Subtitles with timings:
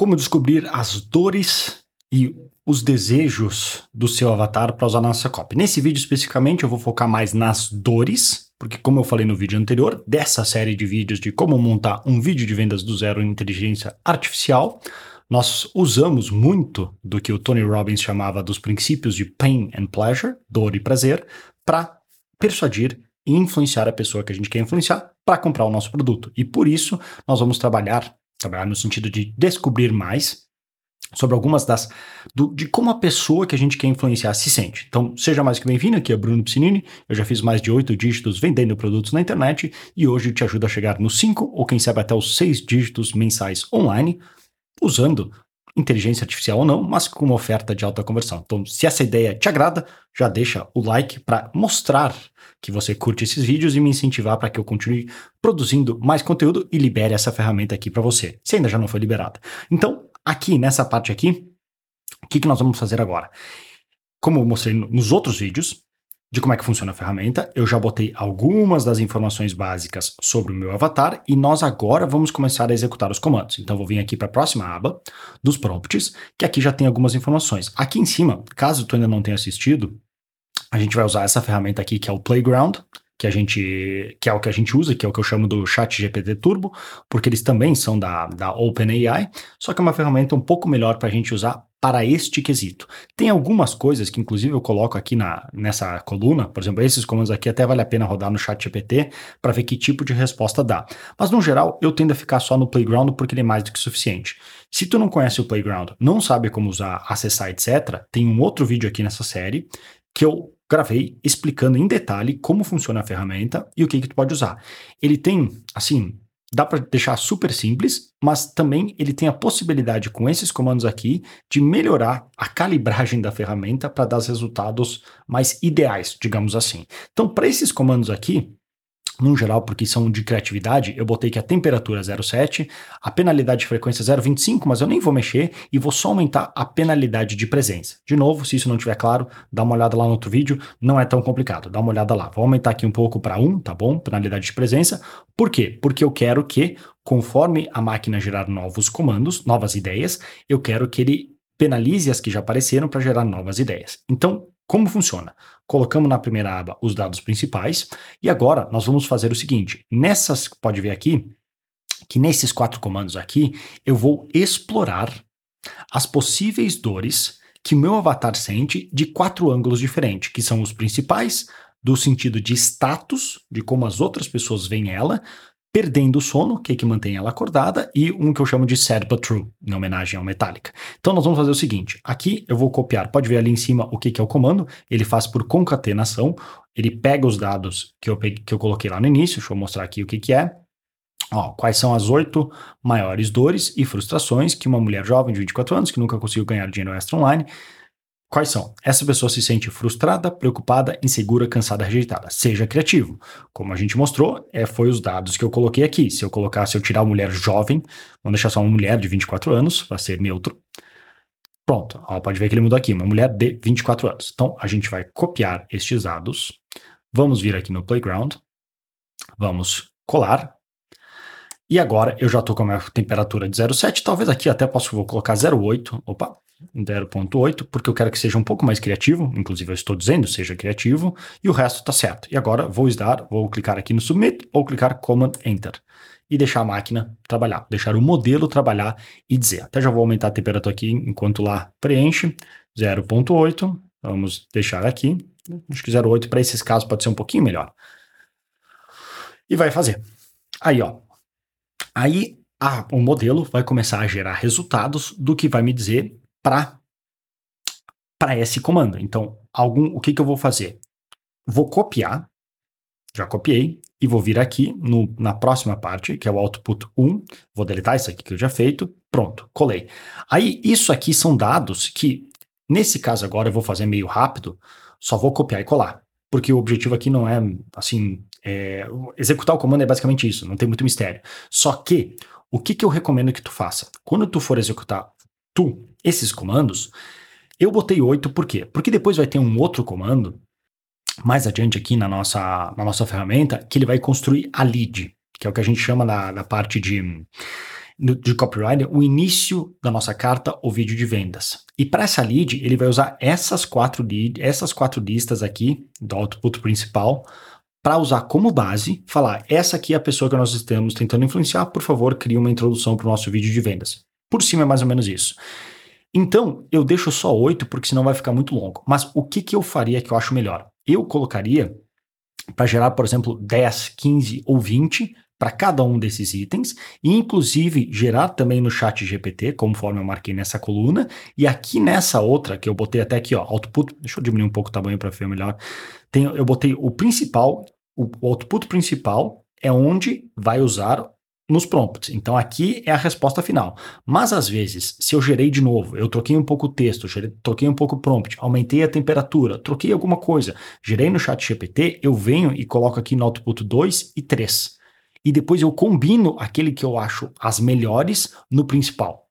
[0.00, 5.58] como descobrir as dores e os desejos do seu avatar para usar nossa copy.
[5.58, 9.58] Nesse vídeo especificamente eu vou focar mais nas dores, porque como eu falei no vídeo
[9.58, 13.28] anterior, dessa série de vídeos de como montar um vídeo de vendas do zero em
[13.28, 14.80] inteligência artificial,
[15.28, 20.34] nós usamos muito do que o Tony Robbins chamava dos princípios de pain and pleasure,
[20.48, 21.26] dor e prazer,
[21.62, 21.94] para
[22.38, 26.32] persuadir e influenciar a pessoa que a gente quer influenciar para comprar o nosso produto.
[26.34, 26.98] E por isso
[27.28, 30.48] nós vamos trabalhar, trabalhar no sentido de descobrir mais
[31.14, 31.88] sobre algumas das
[32.34, 34.86] do, de como a pessoa que a gente quer influenciar se sente.
[34.88, 36.84] Então, seja mais que bem-vindo, aqui é Bruno Piscinini.
[37.08, 40.66] Eu já fiz mais de oito dígitos vendendo produtos na internet e hoje te ajudo
[40.66, 44.20] a chegar nos cinco ou quem sabe até os seis dígitos mensais online
[44.80, 45.32] usando
[45.76, 48.42] inteligência artificial ou não, mas com uma oferta de alta conversão.
[48.44, 52.14] Então, se essa ideia te agrada, já deixa o like para mostrar
[52.60, 56.68] que você curte esses vídeos e me incentivar para que eu continue produzindo mais conteúdo
[56.70, 59.40] e libere essa ferramenta aqui para você, se ainda já não foi liberada.
[59.70, 61.48] Então, aqui nessa parte aqui,
[62.22, 63.30] o que, que nós vamos fazer agora?
[64.20, 65.82] Como eu mostrei nos outros vídeos,
[66.32, 67.50] de como é que funciona a ferramenta.
[67.54, 72.30] Eu já botei algumas das informações básicas sobre o meu avatar e nós agora vamos
[72.30, 73.58] começar a executar os comandos.
[73.58, 75.00] Então vou vir aqui para a próxima aba
[75.42, 77.72] dos prompts, que aqui já tem algumas informações.
[77.76, 79.98] Aqui em cima, caso tu ainda não tenha assistido,
[80.70, 82.76] a gente vai usar essa ferramenta aqui que é o Playground,
[83.20, 85.24] que a gente que é o que a gente usa, que é o que eu
[85.24, 86.72] chamo do Chat GPT Turbo,
[87.06, 90.96] porque eles também são da, da OpenAI, só que é uma ferramenta um pouco melhor
[90.96, 92.88] para a gente usar para este quesito.
[93.14, 97.30] Tem algumas coisas que inclusive eu coloco aqui na, nessa coluna, por exemplo, esses comandos
[97.30, 99.10] aqui até vale a pena rodar no Chat GPT
[99.40, 100.86] para ver que tipo de resposta dá.
[101.18, 103.70] Mas no geral, eu tendo a ficar só no Playground porque ele é mais do
[103.70, 104.36] que suficiente.
[104.70, 108.64] Se tu não conhece o Playground, não sabe como usar, acessar, etc., tem um outro
[108.64, 109.66] vídeo aqui nessa série
[110.14, 114.14] que eu gravei explicando em detalhe como funciona a ferramenta e o que, que tu
[114.14, 114.62] pode usar.
[115.02, 116.18] Ele tem, assim,
[116.52, 121.22] dá para deixar super simples, mas também ele tem a possibilidade com esses comandos aqui
[121.50, 126.86] de melhorar a calibragem da ferramenta para dar os resultados mais ideais, digamos assim.
[127.12, 128.52] Então, para esses comandos aqui,
[129.20, 132.68] no geral, porque são de criatividade, eu botei que a temperatura é 0,7,
[133.00, 136.52] a penalidade de frequência é 0,25, mas eu nem vou mexer e vou só aumentar
[136.54, 137.96] a penalidade de presença.
[138.06, 140.98] De novo, se isso não estiver claro, dá uma olhada lá no outro vídeo, não
[140.98, 142.30] é tão complicado, dá uma olhada lá.
[142.34, 143.98] Vou aumentar aqui um pouco para 1, tá bom?
[143.98, 145.00] Penalidade de presença.
[145.36, 145.78] Por quê?
[145.80, 151.02] Porque eu quero que, conforme a máquina gerar novos comandos, novas ideias, eu quero que
[151.02, 153.98] ele penalize as que já apareceram para gerar novas ideias.
[154.08, 155.34] Então, como funciona?
[155.70, 157.88] Colocamos na primeira aba os dados principais
[158.20, 161.30] e agora nós vamos fazer o seguinte: nessas, pode ver aqui,
[162.08, 163.52] que nesses quatro comandos aqui,
[163.86, 165.24] eu vou explorar
[165.92, 171.46] as possíveis dores que meu avatar sente de quatro ângulos diferentes, que são os principais,
[171.80, 175.22] do sentido de status, de como as outras pessoas veem ela,
[175.72, 178.76] perdendo o sono, que é que mantém ela acordada, e um que eu chamo de
[178.76, 180.72] sad but true, em homenagem ao Metallica.
[180.98, 183.88] Então nós vamos fazer o seguinte, aqui eu vou copiar, pode ver ali em cima
[183.92, 186.34] o que, que é o comando, ele faz por concatenação,
[186.74, 189.56] ele pega os dados que eu, peguei, que eu coloquei lá no início, deixa eu
[189.56, 190.52] mostrar aqui o que, que é,
[191.32, 192.50] Ó, quais são as oito
[192.82, 196.68] maiores dores e frustrações que uma mulher jovem de 24 anos, que nunca conseguiu ganhar
[196.68, 197.46] dinheiro extra online,
[198.30, 198.72] Quais são?
[198.84, 202.30] Essa pessoa se sente frustrada, preocupada, insegura, cansada, rejeitada.
[202.30, 203.18] Seja criativo.
[203.52, 206.08] Como a gente mostrou, é, foi os dados que eu coloquei aqui.
[206.12, 207.82] Se eu colocar, se eu tirar uma mulher jovem,
[208.22, 210.56] vamos deixar só uma mulher de 24 anos, para ser neutro.
[211.66, 214.30] Pronto, ó, pode ver que ele mudou aqui, uma mulher de 24 anos.
[214.32, 216.52] Então, a gente vai copiar estes dados,
[217.12, 218.34] vamos vir aqui no Playground,
[219.38, 220.54] vamos colar,
[221.68, 224.96] e agora eu já estou com a minha temperatura de 0,7, talvez aqui até posso
[224.96, 226.36] vou colocar 0,8, opa,
[226.74, 230.54] 0.8, porque eu quero que seja um pouco mais criativo, inclusive eu estou dizendo seja
[230.54, 232.28] criativo, e o resto está certo.
[232.30, 235.72] E agora vou dar, vou clicar aqui no Submit ou clicar Command Enter
[236.30, 238.96] e deixar a máquina trabalhar, deixar o modelo trabalhar
[239.28, 239.62] e dizer.
[239.62, 242.36] Até já vou aumentar a temperatura aqui enquanto lá preenche,
[242.78, 245.18] 0.8, vamos deixar aqui,
[245.70, 247.72] acho que 0.8 para esses casos pode ser um pouquinho melhor.
[249.48, 250.00] E vai fazer.
[250.60, 251.00] Aí, ó.
[251.92, 256.80] Aí ah, o modelo vai começar a gerar resultados do que vai me dizer para
[258.20, 258.98] para esse comando.
[258.98, 260.78] Então, algum, o que, que eu vou fazer?
[261.46, 262.28] Vou copiar,
[263.16, 267.24] já copiei, e vou vir aqui no, na próxima parte, que é o output 1,
[267.54, 269.88] vou deletar isso aqui que eu já feito, pronto, colei.
[270.30, 272.28] Aí, isso aqui são dados que,
[272.68, 274.58] nesse caso agora, eu vou fazer meio rápido,
[274.98, 277.40] só vou copiar e colar, porque o objetivo aqui não é,
[277.76, 278.86] assim, é,
[279.16, 281.20] executar o comando é basicamente isso, não tem muito mistério.
[281.50, 282.16] Só que,
[282.50, 283.90] o que, que eu recomendo que tu faça?
[284.04, 285.10] Quando tu for executar
[286.04, 286.90] esses comandos,
[287.58, 288.64] eu botei 8 por quê?
[288.64, 290.40] Porque depois vai ter um outro comando
[291.24, 295.46] mais adiante aqui na nossa, na nossa ferramenta que ele vai construir a lead, que
[295.46, 297.02] é o que a gente chama na, na parte de,
[297.98, 301.64] de copywriter o início da nossa carta ou vídeo de vendas.
[301.78, 306.16] E para essa lead, ele vai usar essas quatro lead, essas quatro listas aqui do
[306.16, 307.24] output principal
[307.82, 311.66] para usar como base, falar essa aqui é a pessoa que nós estamos tentando influenciar,
[311.66, 314.04] por favor, crie uma introdução para o nosso vídeo de vendas.
[314.30, 315.34] Por cima é mais ou menos isso.
[316.14, 318.82] Então, eu deixo só oito porque senão vai ficar muito longo.
[318.86, 320.68] Mas o que, que eu faria que eu acho melhor?
[320.86, 321.74] Eu colocaria
[322.56, 327.88] para gerar, por exemplo, 10, 15 ou 20 para cada um desses itens, e inclusive
[327.90, 332.68] gerar também no chat GPT, conforme eu marquei nessa coluna, e aqui nessa outra, que
[332.68, 335.26] eu botei até aqui, ó, output, deixa eu diminuir um pouco o tamanho para ver
[335.26, 335.56] melhor,
[336.12, 337.64] tem, eu botei o principal,
[337.96, 341.08] o, o output principal é onde vai usar
[341.50, 342.14] nos prompts.
[342.14, 343.76] Então aqui é a resposta final.
[344.06, 347.06] Mas às vezes, se eu gerei de novo, eu troquei um pouco o texto,
[347.42, 350.54] troquei um pouco o prompt, aumentei a temperatura, troquei alguma coisa,
[350.84, 354.80] gerei no chat GPT, eu venho e coloco aqui no output 2 e 3
[355.24, 359.26] e depois eu combino aquele que eu acho as melhores no principal.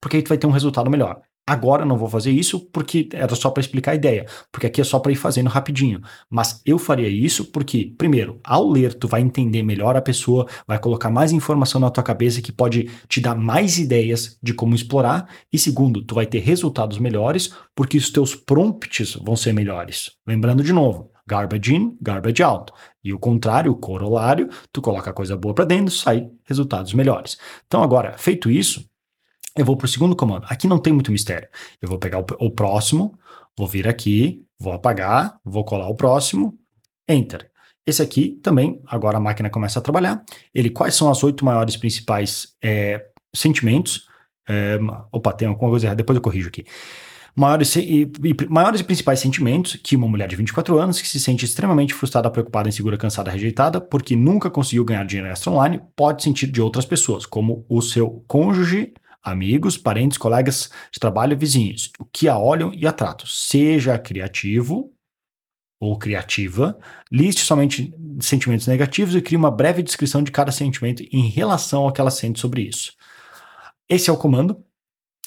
[0.00, 1.20] Porque aí tu vai ter um resultado melhor.
[1.48, 4.84] Agora não vou fazer isso porque era só para explicar a ideia, porque aqui é
[4.84, 6.00] só para ir fazendo rapidinho.
[6.28, 10.78] Mas eu faria isso porque, primeiro, ao ler, tu vai entender melhor a pessoa, vai
[10.78, 15.28] colocar mais informação na tua cabeça que pode te dar mais ideias de como explorar.
[15.52, 20.10] E segundo, tu vai ter resultados melhores porque os teus prompts vão ser melhores.
[20.26, 22.72] Lembrando de novo, Garbage in, garbage out.
[23.02, 27.36] E o contrário, o corolário, tu coloca coisa boa para dentro, sai resultados melhores.
[27.66, 28.88] Então agora, feito isso,
[29.56, 30.46] eu vou para o segundo comando.
[30.48, 31.48] Aqui não tem muito mistério.
[31.80, 33.18] Eu vou pegar o, o próximo,
[33.56, 36.58] vou vir aqui, vou apagar, vou colar o próximo,
[37.08, 37.50] enter.
[37.86, 40.24] Esse aqui também, agora a máquina começa a trabalhar.
[40.54, 44.06] Ele, quais são as oito maiores principais é, sentimentos?
[44.48, 44.78] É,
[45.12, 46.64] opa, tem alguma coisa errada, depois eu corrijo aqui
[47.36, 51.20] maiores e, e, maiores e principais sentimentos que uma mulher de 24 anos que se
[51.20, 56.22] sente extremamente frustrada, preocupada, insegura, cansada, rejeitada, porque nunca conseguiu ganhar dinheiro extra online, pode
[56.22, 58.94] sentir de outras pessoas, como o seu cônjuge,
[59.26, 63.26] amigos, parentes, colegas de trabalho, vizinhos, que a olham e a tratam.
[63.26, 64.92] Seja criativo
[65.80, 66.78] ou criativa,
[67.10, 71.92] liste somente sentimentos negativos e crie uma breve descrição de cada sentimento em relação ao
[71.92, 72.92] que ela sente sobre isso.
[73.88, 74.64] Esse é o comando.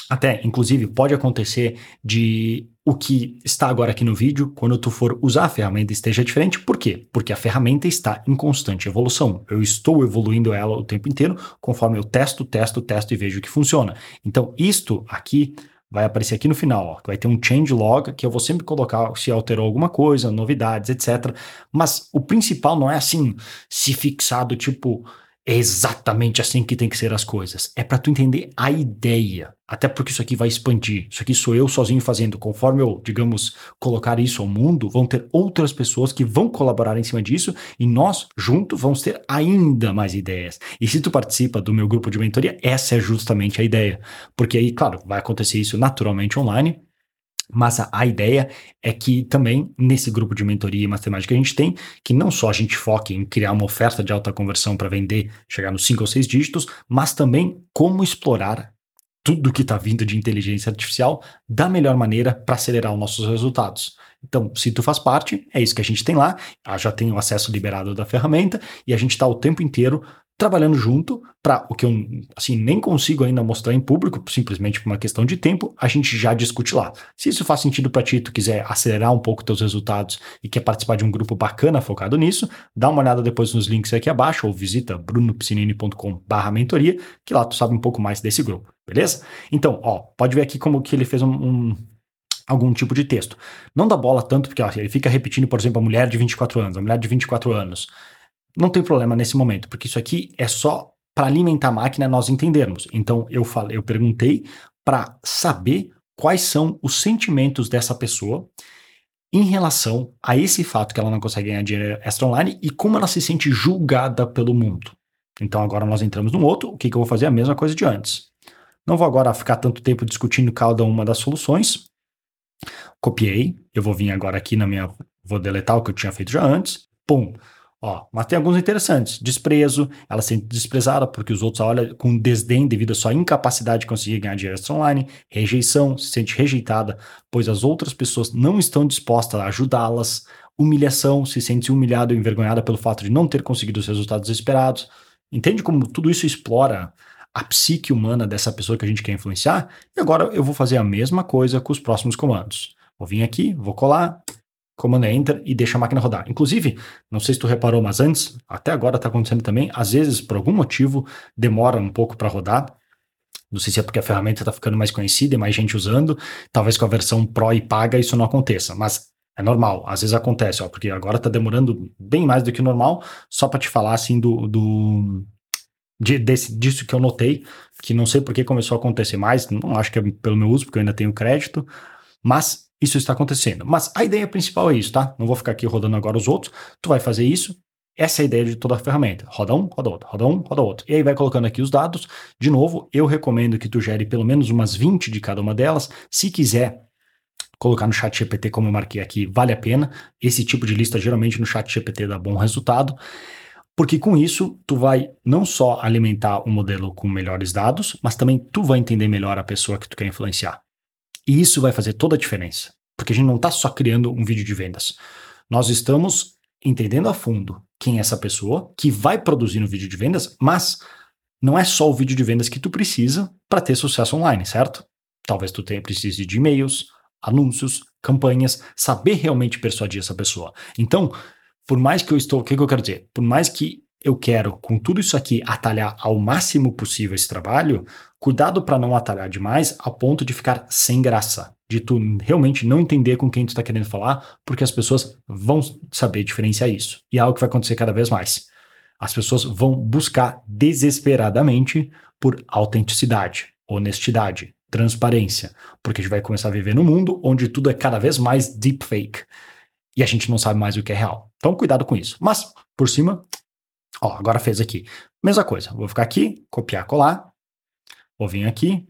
[0.10, 5.20] Até, inclusive, pode acontecer de o que está agora aqui no vídeo, quando tu for
[5.22, 6.60] usar a ferramenta, esteja diferente.
[6.60, 7.08] Por quê?
[7.14, 9.46] Porque a ferramenta está em constante evolução.
[9.48, 13.50] Eu estou evoluindo ela o tempo inteiro, conforme eu testo, testo, testo e vejo que
[13.50, 13.96] funciona.
[14.26, 15.54] Então, isto aqui
[15.92, 18.64] vai aparecer aqui no final, ó, vai ter um change log que eu vou sempre
[18.64, 21.36] colocar se alterou alguma coisa, novidades, etc.
[21.72, 23.36] Mas o principal não é assim,
[23.70, 25.04] se fixado, tipo,
[25.50, 27.72] é exatamente assim que tem que ser as coisas.
[27.76, 29.52] É para tu entender a ideia.
[29.68, 31.08] Até porque isso aqui vai expandir.
[31.10, 32.38] Isso aqui sou eu sozinho fazendo.
[32.38, 37.04] Conforme eu, digamos, colocar isso ao mundo, vão ter outras pessoas que vão colaborar em
[37.04, 40.60] cima disso e nós, juntos, vamos ter ainda mais ideias.
[40.80, 44.00] E se tu participa do meu grupo de mentoria, essa é justamente a ideia.
[44.38, 46.80] Porque aí, claro, vai acontecer isso naturalmente online,
[47.52, 48.50] mas a, a, ideia
[48.82, 52.30] é que também nesse grupo de mentoria e matemática que a gente tem, que não
[52.30, 55.86] só a gente foque em criar uma oferta de alta conversão para vender, chegar nos
[55.86, 58.74] 5 ou 6 dígitos, mas também como explorar
[59.24, 63.98] tudo que está vindo de inteligência artificial da melhor maneira para acelerar os nossos resultados.
[64.24, 66.38] Então, se tu faz parte, é isso que a gente tem lá.
[66.66, 70.04] Ah, já tem o acesso liberado da ferramenta e a gente está o tempo inteiro
[70.40, 71.92] trabalhando junto para o que eu
[72.36, 76.18] assim nem consigo ainda mostrar em público, simplesmente por uma questão de tempo, a gente
[76.18, 76.94] já discute lá.
[77.18, 80.62] Se isso faz sentido para ti, tu quiser acelerar um pouco teus resultados e quer
[80.62, 84.48] participar de um grupo bacana focado nisso, dá uma olhada depois nos links aqui abaixo
[84.48, 89.26] ou visita brunopiscinini.com/mentoria, que lá tu sabe um pouco mais desse grupo, beleza?
[89.52, 91.76] Então, ó, pode ver aqui como que ele fez um, um
[92.48, 93.38] algum tipo de texto.
[93.76, 96.62] Não dá bola tanto, porque ó, ele fica repetindo, por exemplo, a mulher de 24
[96.62, 97.88] anos, a mulher de 24 anos.
[98.58, 102.30] Não tem problema nesse momento, porque isso aqui é só para alimentar a máquina nós
[102.30, 102.88] entendermos.
[102.94, 104.46] Então eu falei, eu perguntei
[104.86, 108.50] para saber quais são os sentimentos dessa pessoa
[109.32, 112.98] em relação a esse fato que ela não consegue ganhar dinheiro extra online e como
[112.98, 114.92] ela se sente julgada pelo mundo.
[115.40, 117.26] Então agora nós entramos num outro, o que, que eu vou fazer?
[117.26, 118.30] A mesma coisa de antes.
[118.86, 121.90] Não vou agora ficar tanto tempo discutindo cada uma das soluções.
[123.00, 124.90] Copiei, eu vou vir agora aqui na minha,
[125.24, 126.88] vou deletar o que eu tinha feito já antes.
[127.06, 127.34] Pum,
[127.82, 129.20] Ó, mas tem alguns interessantes.
[129.20, 133.14] Desprezo, ela se sente desprezada porque os outros a olham com desdém devido à sua
[133.14, 135.08] incapacidade de conseguir ganhar dinheiro online.
[135.30, 136.98] Rejeição, se sente rejeitada,
[137.32, 140.26] pois as outras pessoas não estão dispostas a ajudá-las.
[140.58, 144.90] Humilhação, se sente humilhada ou envergonhada pelo fato de não ter conseguido os resultados esperados.
[145.32, 146.92] Entende como tudo isso explora
[147.34, 149.70] a psique humana dessa pessoa que a gente quer influenciar?
[149.96, 152.76] E agora eu vou fazer a mesma coisa com os próximos comandos.
[152.98, 154.22] Vou vir aqui, vou colar,
[154.80, 156.24] comando Enter e deixa a máquina rodar.
[156.30, 156.80] Inclusive,
[157.12, 160.38] não sei se tu reparou, mas antes, até agora está acontecendo também, às vezes, por
[160.38, 161.06] algum motivo,
[161.38, 162.74] demora um pouco para rodar.
[163.52, 166.18] Não sei se é porque a ferramenta está ficando mais conhecida e mais gente usando.
[166.52, 169.84] Talvez com a versão Pro e paga isso não aconteça, mas é normal.
[169.86, 173.04] Às vezes acontece, ó, porque agora está demorando bem mais do que o normal.
[173.30, 175.26] Só para te falar assim do, do
[176.00, 177.44] de, desse, disso que eu notei,
[177.84, 179.50] que não sei por que começou a acontecer mais.
[179.50, 181.68] Não acho que é pelo meu uso, porque eu ainda tenho crédito,
[182.24, 183.66] mas isso está acontecendo.
[183.66, 185.16] Mas a ideia principal é isso, tá?
[185.20, 186.54] Não vou ficar aqui rodando agora os outros.
[186.82, 187.56] Tu vai fazer isso.
[187.98, 189.26] Essa é a ideia de toda a ferramenta.
[189.28, 190.86] Roda um, roda outro, roda um, roda outro.
[190.88, 192.08] E aí vai colocando aqui os dados.
[192.40, 195.90] De novo, eu recomendo que tu gere pelo menos umas 20 de cada uma delas.
[196.10, 196.82] Se quiser
[197.58, 199.92] colocar no chat GPT, como eu marquei aqui, vale a pena.
[200.22, 202.96] Esse tipo de lista, geralmente no chat GPT dá bom resultado.
[203.76, 208.16] Porque com isso, tu vai não só alimentar o um modelo com melhores dados, mas
[208.16, 210.62] também tu vai entender melhor a pessoa que tu quer influenciar.
[211.30, 212.74] E isso vai fazer toda a diferença.
[212.98, 214.96] Porque a gente não está só criando um vídeo de vendas.
[215.48, 216.34] Nós estamos
[216.66, 220.80] entendendo a fundo quem é essa pessoa que vai produzir no vídeo de vendas, mas
[221.40, 224.84] não é só o vídeo de vendas que tu precisa para ter sucesso online, certo?
[225.28, 226.88] Talvez tu tenha precise de e-mails,
[227.22, 230.52] anúncios, campanhas, saber realmente persuadir essa pessoa.
[230.80, 231.14] Então,
[231.68, 233.08] por mais que eu estou, o que, que eu quero dizer?
[233.14, 237.86] Por mais que eu quero, com tudo isso aqui, atalhar ao máximo possível esse trabalho,
[238.20, 242.80] cuidado para não atalhar demais a ponto de ficar sem graça, de tu realmente não
[242.80, 245.60] entender com quem tu está querendo falar, porque as pessoas vão
[245.92, 247.02] saber diferenciar isso.
[247.12, 248.48] E é algo que vai acontecer cada vez mais.
[249.00, 255.52] As pessoas vão buscar desesperadamente por autenticidade, honestidade, transparência,
[255.82, 258.54] porque a gente vai começar a viver num mundo onde tudo é cada vez mais
[258.56, 259.24] deepfake
[259.96, 261.32] e a gente não sabe mais o que é real.
[261.38, 262.18] Então, cuidado com isso.
[262.20, 263.26] Mas, por cima,
[264.02, 264.86] Ó, agora fez aqui.
[265.24, 265.72] Mesma coisa.
[265.72, 267.30] Vou ficar aqui, copiar, colar.
[268.18, 268.86] Vou vir aqui,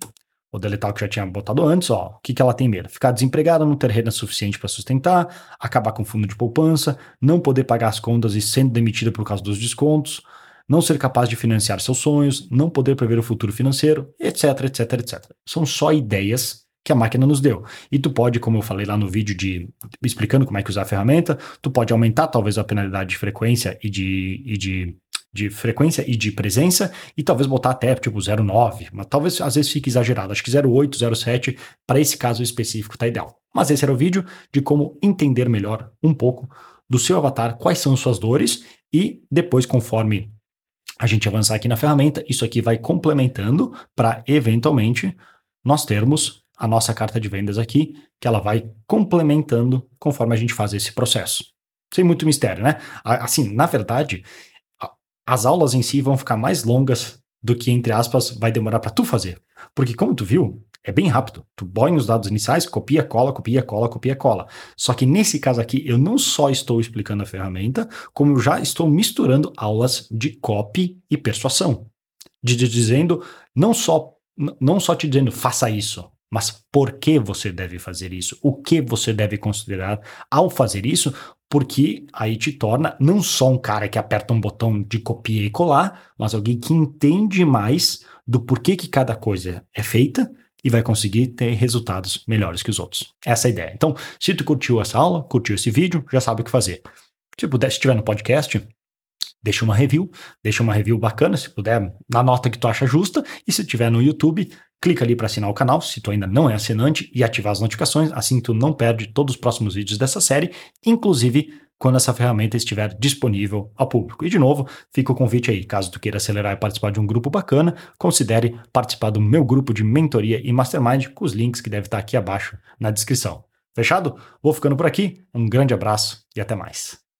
[0.52, 1.90] vou deletar o que já tinha botado antes.
[1.90, 2.90] Ó, o que, que ela tem medo?
[2.90, 7.64] Ficar desempregada, não ter renda suficiente para sustentar, acabar com fundo de poupança, não poder
[7.64, 10.22] pagar as contas e sendo demitida por causa dos descontos,
[10.68, 14.94] não ser capaz de financiar seus sonhos, não poder prever o futuro financeiro, etc, etc,
[14.94, 15.32] etc.
[15.48, 17.64] São só ideias que a máquina nos deu.
[17.92, 19.70] E tu pode, como eu falei lá no vídeo de
[20.04, 23.78] explicando como é que usar a ferramenta, tu pode aumentar talvez a penalidade de frequência
[23.84, 24.96] e de, e de,
[25.32, 29.72] de frequência e de presença e talvez botar até tipo 0,9, mas talvez às vezes
[29.72, 30.32] fique exagerado.
[30.32, 33.38] Acho que 0,8, 0,7 para esse caso específico tá ideal.
[33.54, 36.50] Mas esse era o vídeo de como entender melhor um pouco
[36.90, 40.32] do seu avatar, quais são suas dores e depois conforme
[41.00, 45.16] a gente avançar aqui na ferramenta, isso aqui vai complementando para eventualmente
[45.64, 50.54] nós termos a nossa carta de vendas aqui, que ela vai complementando conforme a gente
[50.54, 51.46] faz esse processo.
[51.94, 52.80] Sem muito mistério, né?
[53.04, 54.24] Assim, na verdade,
[55.26, 58.92] as aulas em si vão ficar mais longas do que, entre aspas, vai demorar para
[58.92, 59.42] tu fazer.
[59.74, 61.46] Porque, como tu viu, é bem rápido.
[61.56, 64.48] Tu põe os dados iniciais, copia, cola, copia, cola, copia, cola.
[64.76, 68.60] Só que nesse caso aqui, eu não só estou explicando a ferramenta, como eu já
[68.60, 71.88] estou misturando aulas de copy e persuasão.
[72.44, 73.24] De, de dizendo,
[73.56, 74.14] não só,
[74.60, 78.38] não só te dizendo, faça isso, mas por que você deve fazer isso?
[78.42, 81.14] O que você deve considerar ao fazer isso?
[81.50, 85.50] Porque aí te torna não só um cara que aperta um botão de copia e
[85.50, 90.32] colar, mas alguém que entende mais do porquê que cada coisa é feita
[90.64, 93.16] e vai conseguir ter resultados melhores que os outros.
[93.26, 93.72] Essa é a ideia.
[93.74, 96.82] Então, se tu curtiu essa aula, curtiu esse vídeo, já sabe o que fazer.
[97.40, 98.62] Se puder, se estiver no podcast,
[99.42, 100.12] deixa uma review,
[100.44, 103.90] deixa uma review bacana, se puder, na nota que tu acha justa, e se estiver
[103.90, 107.24] no YouTube, clica ali para assinar o canal, se tu ainda não é assinante, e
[107.24, 110.52] ativar as notificações, assim tu não perde todos os próximos vídeos dessa série,
[110.86, 114.26] inclusive quando essa ferramenta estiver disponível ao público.
[114.26, 117.08] E de novo, fica o convite aí, caso tu queira acelerar e participar de um
[117.08, 121.70] grupo bacana, considere participar do meu grupo de mentoria e mastermind, com os links que
[121.70, 123.46] deve estar aqui abaixo na descrição.
[123.74, 124.18] Fechado?
[124.44, 127.00] Vou ficando por aqui, um grande abraço e até mais.